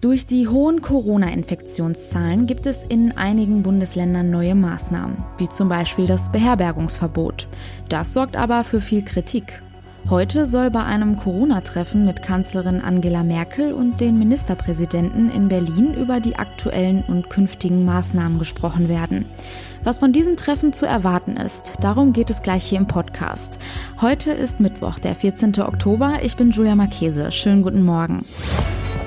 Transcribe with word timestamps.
Durch 0.00 0.26
die 0.26 0.46
hohen 0.46 0.80
Corona-Infektionszahlen 0.80 2.46
gibt 2.46 2.66
es 2.66 2.84
in 2.84 3.16
einigen 3.16 3.64
Bundesländern 3.64 4.30
neue 4.30 4.54
Maßnahmen, 4.54 5.24
wie 5.38 5.48
zum 5.48 5.68
Beispiel 5.68 6.06
das 6.06 6.30
Beherbergungsverbot. 6.30 7.48
Das 7.88 8.14
sorgt 8.14 8.36
aber 8.36 8.62
für 8.62 8.80
viel 8.80 9.04
Kritik. 9.04 9.60
Heute 10.08 10.46
soll 10.46 10.70
bei 10.70 10.84
einem 10.84 11.16
Corona-Treffen 11.16 12.04
mit 12.04 12.22
Kanzlerin 12.22 12.80
Angela 12.80 13.24
Merkel 13.24 13.72
und 13.72 14.00
den 14.00 14.20
Ministerpräsidenten 14.20 15.30
in 15.30 15.48
Berlin 15.48 15.94
über 15.94 16.20
die 16.20 16.36
aktuellen 16.36 17.02
und 17.02 17.28
künftigen 17.28 17.84
Maßnahmen 17.84 18.38
gesprochen 18.38 18.88
werden. 18.88 19.24
Was 19.82 19.98
von 19.98 20.12
diesem 20.12 20.36
Treffen 20.36 20.72
zu 20.72 20.86
erwarten 20.86 21.36
ist, 21.36 21.78
darum 21.80 22.12
geht 22.12 22.30
es 22.30 22.42
gleich 22.42 22.64
hier 22.64 22.78
im 22.78 22.86
Podcast. 22.86 23.58
Heute 24.00 24.30
ist 24.30 24.60
Mittwoch, 24.60 25.00
der 25.00 25.16
14. 25.16 25.60
Oktober. 25.60 26.20
Ich 26.22 26.36
bin 26.36 26.52
Julia 26.52 26.76
Marchese. 26.76 27.32
Schönen 27.32 27.62
guten 27.62 27.82
Morgen. 27.82 28.24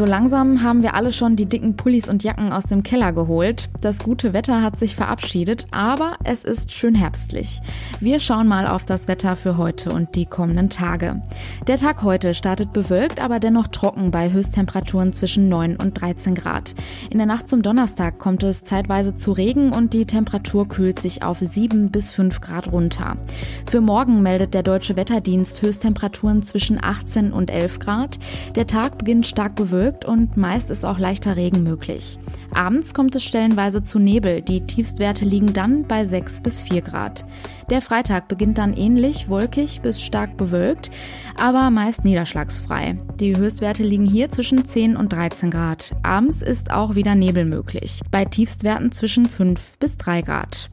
So 0.00 0.06
langsam 0.06 0.62
haben 0.62 0.82
wir 0.82 0.94
alle 0.94 1.12
schon 1.12 1.36
die 1.36 1.44
dicken 1.44 1.76
Pullis 1.76 2.08
und 2.08 2.24
Jacken 2.24 2.54
aus 2.54 2.64
dem 2.64 2.82
Keller 2.82 3.12
geholt. 3.12 3.68
Das 3.82 3.98
gute 3.98 4.32
Wetter 4.32 4.62
hat 4.62 4.78
sich 4.78 4.96
verabschiedet, 4.96 5.66
aber 5.72 6.14
es 6.24 6.42
ist 6.42 6.72
schön 6.72 6.94
herbstlich. 6.94 7.60
Wir 8.00 8.18
schauen 8.18 8.48
mal 8.48 8.66
auf 8.66 8.86
das 8.86 9.08
Wetter 9.08 9.36
für 9.36 9.58
heute 9.58 9.92
und 9.92 10.14
die 10.14 10.24
kommenden 10.24 10.70
Tage. 10.70 11.20
Der 11.66 11.76
Tag 11.76 12.02
heute 12.02 12.32
startet 12.32 12.72
bewölkt, 12.72 13.20
aber 13.20 13.40
dennoch 13.40 13.66
trocken 13.66 14.10
bei 14.10 14.32
Höchsttemperaturen 14.32 15.12
zwischen 15.12 15.50
9 15.50 15.76
und 15.76 16.00
13 16.00 16.34
Grad. 16.34 16.74
In 17.10 17.18
der 17.18 17.26
Nacht 17.26 17.46
zum 17.46 17.60
Donnerstag 17.60 18.18
kommt 18.18 18.42
es 18.42 18.64
zeitweise 18.64 19.14
zu 19.14 19.32
Regen 19.32 19.70
und 19.70 19.92
die 19.92 20.06
Temperatur 20.06 20.66
kühlt 20.66 20.98
sich 20.98 21.22
auf 21.24 21.40
7 21.40 21.90
bis 21.90 22.14
5 22.14 22.40
Grad 22.40 22.72
runter. 22.72 23.18
Für 23.70 23.82
morgen 23.82 24.22
meldet 24.22 24.54
der 24.54 24.62
Deutsche 24.62 24.96
Wetterdienst 24.96 25.60
Höchsttemperaturen 25.60 26.42
zwischen 26.42 26.82
18 26.82 27.34
und 27.34 27.50
11 27.50 27.80
Grad. 27.80 28.18
Der 28.54 28.66
Tag 28.66 28.96
beginnt 28.96 29.26
stark 29.26 29.56
bewölkt 29.56 29.89
bewölkt 29.90 30.04
und 30.04 30.36
meist 30.36 30.70
ist 30.70 30.84
auch 30.84 30.98
leichter 30.98 31.36
Regen 31.36 31.62
möglich. 31.62 32.18
Abends 32.54 32.94
kommt 32.94 33.14
es 33.16 33.24
stellenweise 33.24 33.82
zu 33.82 33.98
Nebel. 33.98 34.42
Die 34.42 34.66
Tiefstwerte 34.66 35.24
liegen 35.24 35.52
dann 35.52 35.84
bei 35.84 36.04
6 36.04 36.42
bis 36.42 36.60
4 36.60 36.82
Grad. 36.82 37.24
Der 37.70 37.82
Freitag 37.82 38.28
beginnt 38.28 38.58
dann 38.58 38.74
ähnlich 38.74 39.28
wolkig 39.28 39.80
bis 39.80 40.00
stark 40.00 40.36
bewölkt, 40.36 40.90
aber 41.36 41.70
meist 41.70 42.04
niederschlagsfrei. 42.04 42.98
Die 43.18 43.36
Höchstwerte 43.36 43.82
liegen 43.82 44.06
hier 44.06 44.28
zwischen 44.30 44.64
10 44.64 44.96
und 44.96 45.12
13 45.12 45.50
Grad. 45.50 45.94
Abends 46.02 46.42
ist 46.42 46.70
auch 46.70 46.94
wieder 46.94 47.14
Nebel 47.14 47.44
möglich. 47.44 48.00
Bei 48.10 48.24
Tiefstwerten 48.24 48.92
zwischen 48.92 49.26
5 49.26 49.78
bis 49.78 49.96
3 49.96 50.22
Grad. 50.22 50.70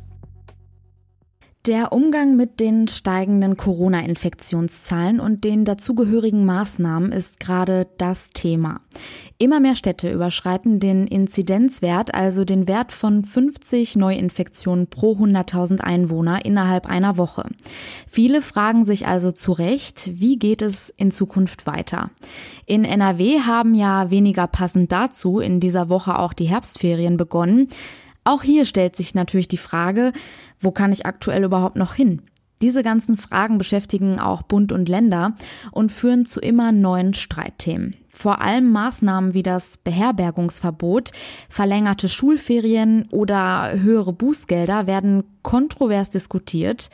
Der 1.68 1.92
Umgang 1.92 2.38
mit 2.38 2.62
den 2.62 2.88
steigenden 2.88 3.58
Corona-Infektionszahlen 3.58 5.20
und 5.20 5.44
den 5.44 5.66
dazugehörigen 5.66 6.46
Maßnahmen 6.46 7.12
ist 7.12 7.42
gerade 7.42 7.90
das 7.98 8.30
Thema. 8.30 8.80
Immer 9.38 9.60
mehr 9.60 9.76
Städte 9.76 10.10
überschreiten 10.10 10.80
den 10.80 11.08
Inzidenzwert, 11.08 12.16
also 12.16 12.46
den 12.46 12.70
Wert 12.70 12.94
von 12.94 13.26
50 13.26 13.98
Neuinfektionen 13.98 14.88
pro 14.88 15.18
100.000 15.18 15.82
Einwohner 15.82 16.46
innerhalb 16.46 16.86
einer 16.86 17.18
Woche. 17.18 17.50
Viele 18.08 18.42
fragen 18.42 18.86
sich 18.86 19.06
also 19.06 19.34
zu 19.34 19.52
Recht, 19.52 20.12
wie 20.14 20.40
geht 20.40 20.62
es 20.62 20.90
in 20.90 21.12
Zukunft 21.12 21.68
weiter? 21.68 22.12
In 22.66 22.86
NRW 22.86 23.42
haben 23.42 23.76
ja 23.76 24.10
weniger 24.10 24.48
passend 24.48 24.94
dazu 24.94 25.42
in 25.42 25.60
dieser 25.60 25.90
Woche 25.90 26.18
auch 26.18 26.32
die 26.32 26.46
Herbstferien 26.46 27.18
begonnen. 27.18 27.68
Auch 28.28 28.44
hier 28.44 28.66
stellt 28.66 28.94
sich 28.94 29.16
natürlich 29.16 29.48
die 29.48 29.56
Frage, 29.56 30.12
wo 30.60 30.72
kann 30.72 30.92
ich 30.92 31.06
aktuell 31.06 31.46
überhaupt 31.46 31.78
noch 31.78 31.94
hin? 31.94 32.24
Diese 32.62 32.84
ganzen 32.84 33.16
Fragen 33.16 33.58
beschäftigen 33.58 34.20
auch 34.20 34.42
Bund 34.42 34.74
und 34.74 34.90
Länder 34.90 35.36
und 35.72 35.94
führen 35.94 36.26
zu 36.26 36.42
immer 36.42 36.74
neuen 36.74 37.14
Streitthemen. 37.14 37.96
Vor 38.10 38.42
allem 38.42 38.70
Maßnahmen 38.70 39.34
wie 39.34 39.44
das 39.44 39.78
Beherbergungsverbot, 39.78 41.12
verlängerte 41.48 42.10
Schulferien 42.10 43.08
oder 43.12 43.80
höhere 43.80 44.12
Bußgelder 44.12 44.88
werden 44.88 45.24
kontrovers 45.42 46.10
diskutiert. 46.10 46.90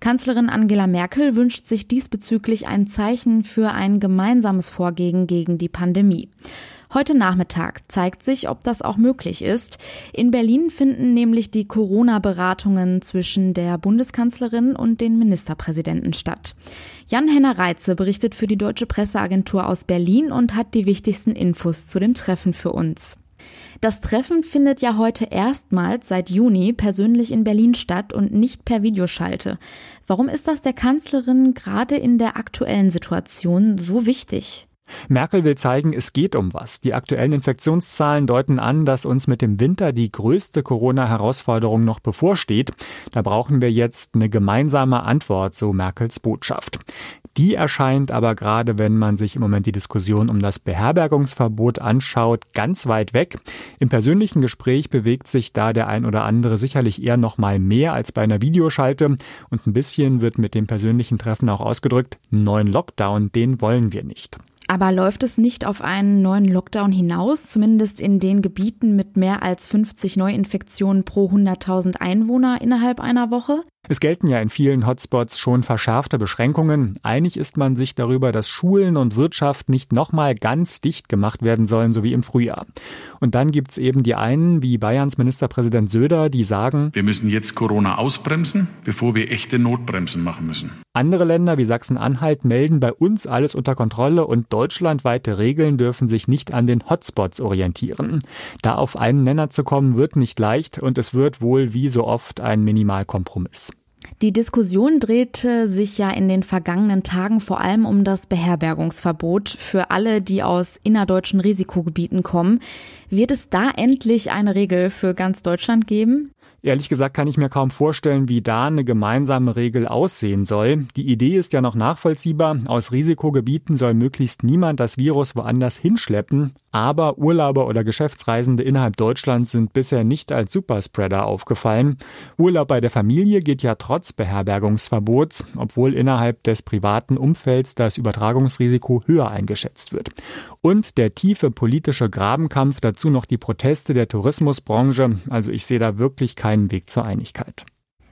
Kanzlerin 0.00 0.48
Angela 0.48 0.86
Merkel 0.86 1.36
wünscht 1.36 1.66
sich 1.66 1.86
diesbezüglich 1.86 2.66
ein 2.66 2.86
Zeichen 2.86 3.44
für 3.44 3.72
ein 3.72 4.00
gemeinsames 4.00 4.70
Vorgehen 4.70 5.26
gegen 5.26 5.58
die 5.58 5.68
Pandemie. 5.68 6.30
Heute 6.94 7.14
Nachmittag 7.14 7.82
zeigt 7.88 8.22
sich, 8.22 8.48
ob 8.48 8.64
das 8.64 8.80
auch 8.80 8.96
möglich 8.96 9.42
ist. 9.42 9.76
In 10.14 10.30
Berlin 10.30 10.70
finden 10.70 11.12
nämlich 11.12 11.50
die 11.50 11.68
Corona-Beratungen 11.68 13.02
zwischen 13.02 13.52
der 13.52 13.76
Bundeskanzlerin 13.76 14.74
und 14.74 15.02
den 15.02 15.18
Ministerpräsidenten 15.18 16.14
statt. 16.14 16.54
Jan-Henner 17.08 17.58
Reitze 17.58 17.94
berichtet 17.94 18.34
für 18.34 18.46
die 18.46 18.56
Deutsche 18.56 18.86
Presseagentur 18.86 19.66
aus 19.66 19.84
Berlin 19.84 20.32
und 20.32 20.54
hat 20.54 20.72
die 20.72 20.86
wichtigsten 20.86 21.32
Infos 21.32 21.86
zu 21.86 22.00
dem 22.00 22.14
Treffen 22.14 22.54
für 22.54 22.72
uns. 22.72 23.18
Das 23.80 24.00
Treffen 24.00 24.42
findet 24.42 24.80
ja 24.80 24.96
heute 24.96 25.26
erstmals 25.26 26.08
seit 26.08 26.30
Juni 26.30 26.72
persönlich 26.72 27.32
in 27.32 27.44
Berlin 27.44 27.74
statt 27.74 28.12
und 28.12 28.32
nicht 28.32 28.64
per 28.64 28.82
Videoschalte. 28.82 29.58
Warum 30.06 30.28
ist 30.28 30.48
das 30.48 30.62
der 30.62 30.72
Kanzlerin 30.72 31.52
gerade 31.52 31.96
in 31.96 32.18
der 32.18 32.36
aktuellen 32.36 32.90
Situation 32.90 33.78
so 33.78 34.06
wichtig? 34.06 34.67
Merkel 35.08 35.44
will 35.44 35.56
zeigen, 35.56 35.92
es 35.92 36.12
geht 36.12 36.34
um 36.34 36.52
was. 36.54 36.80
Die 36.80 36.94
aktuellen 36.94 37.32
Infektionszahlen 37.32 38.26
deuten 38.26 38.58
an, 38.58 38.84
dass 38.84 39.04
uns 39.04 39.26
mit 39.26 39.42
dem 39.42 39.60
Winter 39.60 39.92
die 39.92 40.10
größte 40.10 40.62
Corona-Herausforderung 40.62 41.84
noch 41.84 42.00
bevorsteht. 42.00 42.72
Da 43.12 43.22
brauchen 43.22 43.60
wir 43.60 43.70
jetzt 43.70 44.14
eine 44.14 44.28
gemeinsame 44.28 45.02
Antwort, 45.02 45.54
so 45.54 45.72
Merkels 45.72 46.20
Botschaft. 46.20 46.80
Die 47.38 47.54
erscheint 47.54 48.10
aber 48.10 48.34
gerade, 48.34 48.78
wenn 48.78 48.96
man 48.96 49.16
sich 49.16 49.36
im 49.36 49.42
Moment 49.42 49.64
die 49.66 49.72
Diskussion 49.72 50.28
um 50.28 50.40
das 50.40 50.58
Beherbergungsverbot 50.58 51.78
anschaut, 51.78 52.52
ganz 52.52 52.86
weit 52.86 53.14
weg. 53.14 53.38
Im 53.78 53.88
persönlichen 53.88 54.40
Gespräch 54.40 54.90
bewegt 54.90 55.28
sich 55.28 55.52
da 55.52 55.72
der 55.72 55.86
ein 55.86 56.04
oder 56.04 56.24
andere 56.24 56.58
sicherlich 56.58 57.00
eher 57.00 57.16
noch 57.16 57.38
mal 57.38 57.60
mehr 57.60 57.92
als 57.92 58.10
bei 58.10 58.22
einer 58.22 58.42
Videoschalte 58.42 59.16
und 59.50 59.66
ein 59.68 59.72
bisschen 59.72 60.20
wird 60.20 60.38
mit 60.38 60.54
dem 60.54 60.66
persönlichen 60.66 61.18
Treffen 61.18 61.48
auch 61.48 61.60
ausgedrückt, 61.60 62.18
neuen 62.30 62.66
Lockdown, 62.66 63.30
den 63.30 63.60
wollen 63.60 63.92
wir 63.92 64.02
nicht. 64.02 64.38
Aber 64.70 64.92
läuft 64.92 65.22
es 65.22 65.38
nicht 65.38 65.64
auf 65.64 65.80
einen 65.80 66.20
neuen 66.20 66.44
Lockdown 66.44 66.92
hinaus, 66.92 67.46
zumindest 67.48 68.00
in 68.00 68.20
den 68.20 68.42
Gebieten 68.42 68.96
mit 68.96 69.16
mehr 69.16 69.42
als 69.42 69.66
50 69.66 70.18
Neuinfektionen 70.18 71.04
pro 71.04 71.30
100.000 71.30 71.96
Einwohner 71.96 72.60
innerhalb 72.60 73.00
einer 73.00 73.30
Woche? 73.30 73.64
Es 73.90 74.00
gelten 74.00 74.26
ja 74.26 74.38
in 74.38 74.50
vielen 74.50 74.86
Hotspots 74.86 75.38
schon 75.38 75.62
verschärfte 75.62 76.18
Beschränkungen. 76.18 76.98
Einig 77.02 77.38
ist 77.38 77.56
man 77.56 77.74
sich 77.74 77.94
darüber, 77.94 78.32
dass 78.32 78.46
Schulen 78.46 78.98
und 78.98 79.16
Wirtschaft 79.16 79.70
nicht 79.70 79.94
nochmal 79.94 80.34
ganz 80.34 80.82
dicht 80.82 81.08
gemacht 81.08 81.42
werden 81.42 81.66
sollen, 81.66 81.94
so 81.94 82.02
wie 82.02 82.12
im 82.12 82.22
Frühjahr. 82.22 82.66
Und 83.18 83.34
dann 83.34 83.50
gibt's 83.50 83.78
eben 83.78 84.02
die 84.02 84.14
einen, 84.14 84.62
wie 84.62 84.76
Bayerns 84.76 85.16
Ministerpräsident 85.16 85.88
Söder, 85.88 86.28
die 86.28 86.44
sagen, 86.44 86.90
wir 86.92 87.02
müssen 87.02 87.30
jetzt 87.30 87.54
Corona 87.54 87.96
ausbremsen, 87.96 88.68
bevor 88.84 89.14
wir 89.14 89.30
echte 89.32 89.58
Notbremsen 89.58 90.22
machen 90.22 90.46
müssen. 90.46 90.70
Andere 90.92 91.24
Länder 91.24 91.56
wie 91.56 91.64
Sachsen-Anhalt 91.64 92.44
melden 92.44 92.80
bei 92.80 92.92
uns 92.92 93.26
alles 93.26 93.54
unter 93.54 93.74
Kontrolle 93.74 94.26
und 94.26 94.52
deutschlandweite 94.52 95.38
Regeln 95.38 95.78
dürfen 95.78 96.08
sich 96.08 96.28
nicht 96.28 96.52
an 96.52 96.66
den 96.66 96.90
Hotspots 96.90 97.40
orientieren. 97.40 98.20
Da 98.60 98.74
auf 98.74 98.98
einen 98.98 99.24
Nenner 99.24 99.48
zu 99.48 99.64
kommen, 99.64 99.96
wird 99.96 100.16
nicht 100.16 100.38
leicht 100.38 100.78
und 100.78 100.98
es 100.98 101.14
wird 101.14 101.40
wohl 101.40 101.72
wie 101.72 101.88
so 101.88 102.04
oft 102.04 102.40
ein 102.40 102.64
Minimalkompromiss. 102.64 103.72
Die 104.22 104.32
Diskussion 104.32 105.00
drehte 105.00 105.68
sich 105.68 105.98
ja 105.98 106.10
in 106.10 106.28
den 106.28 106.42
vergangenen 106.42 107.02
Tagen 107.02 107.40
vor 107.40 107.60
allem 107.60 107.86
um 107.86 108.04
das 108.04 108.26
Beherbergungsverbot 108.26 109.48
für 109.48 109.90
alle, 109.90 110.20
die 110.20 110.42
aus 110.42 110.80
innerdeutschen 110.82 111.40
Risikogebieten 111.40 112.22
kommen. 112.22 112.60
Wird 113.10 113.30
es 113.30 113.48
da 113.48 113.70
endlich 113.70 114.30
eine 114.30 114.54
Regel 114.54 114.90
für 114.90 115.14
ganz 115.14 115.42
Deutschland 115.42 115.86
geben? 115.86 116.32
Ehrlich 116.60 116.88
gesagt 116.88 117.14
kann 117.14 117.28
ich 117.28 117.38
mir 117.38 117.48
kaum 117.48 117.70
vorstellen, 117.70 118.28
wie 118.28 118.42
da 118.42 118.66
eine 118.66 118.84
gemeinsame 118.84 119.54
Regel 119.54 119.86
aussehen 119.86 120.44
soll. 120.44 120.86
Die 120.96 121.08
Idee 121.08 121.36
ist 121.36 121.52
ja 121.52 121.60
noch 121.60 121.76
nachvollziehbar. 121.76 122.58
Aus 122.66 122.90
Risikogebieten 122.90 123.76
soll 123.76 123.94
möglichst 123.94 124.42
niemand 124.42 124.80
das 124.80 124.98
Virus 124.98 125.36
woanders 125.36 125.76
hinschleppen. 125.76 126.52
Aber 126.72 127.16
Urlauber 127.16 127.68
oder 127.68 127.84
Geschäftsreisende 127.84 128.64
innerhalb 128.64 128.96
Deutschlands 128.96 129.52
sind 129.52 129.72
bisher 129.72 130.02
nicht 130.02 130.32
als 130.32 130.52
Superspreader 130.52 131.26
aufgefallen. 131.26 131.98
Urlaub 132.36 132.68
bei 132.68 132.80
der 132.80 132.90
Familie 132.90 133.40
geht 133.40 133.62
ja 133.62 133.76
trotz 133.76 134.12
Beherbergungsverbots, 134.12 135.44
obwohl 135.56 135.94
innerhalb 135.94 136.42
des 136.42 136.62
privaten 136.62 137.16
Umfelds 137.16 137.76
das 137.76 137.96
Übertragungsrisiko 137.98 139.02
höher 139.06 139.30
eingeschätzt 139.30 139.92
wird. 139.92 140.10
Und 140.60 140.98
der 140.98 141.14
tiefe 141.14 141.52
politische 141.52 142.10
Grabenkampf, 142.10 142.80
dazu 142.80 143.10
noch 143.10 143.26
die 143.26 143.38
Proteste 143.38 143.94
der 143.94 144.08
Tourismusbranche. 144.08 145.12
Also 145.30 145.52
ich 145.52 145.64
sehe 145.64 145.78
da 145.78 145.98
wirklich 145.98 146.34
keinen 146.34 146.57
keinen 146.58 146.70
Weg 146.72 146.90
zur 146.90 147.04
Einigkeit. 147.04 147.64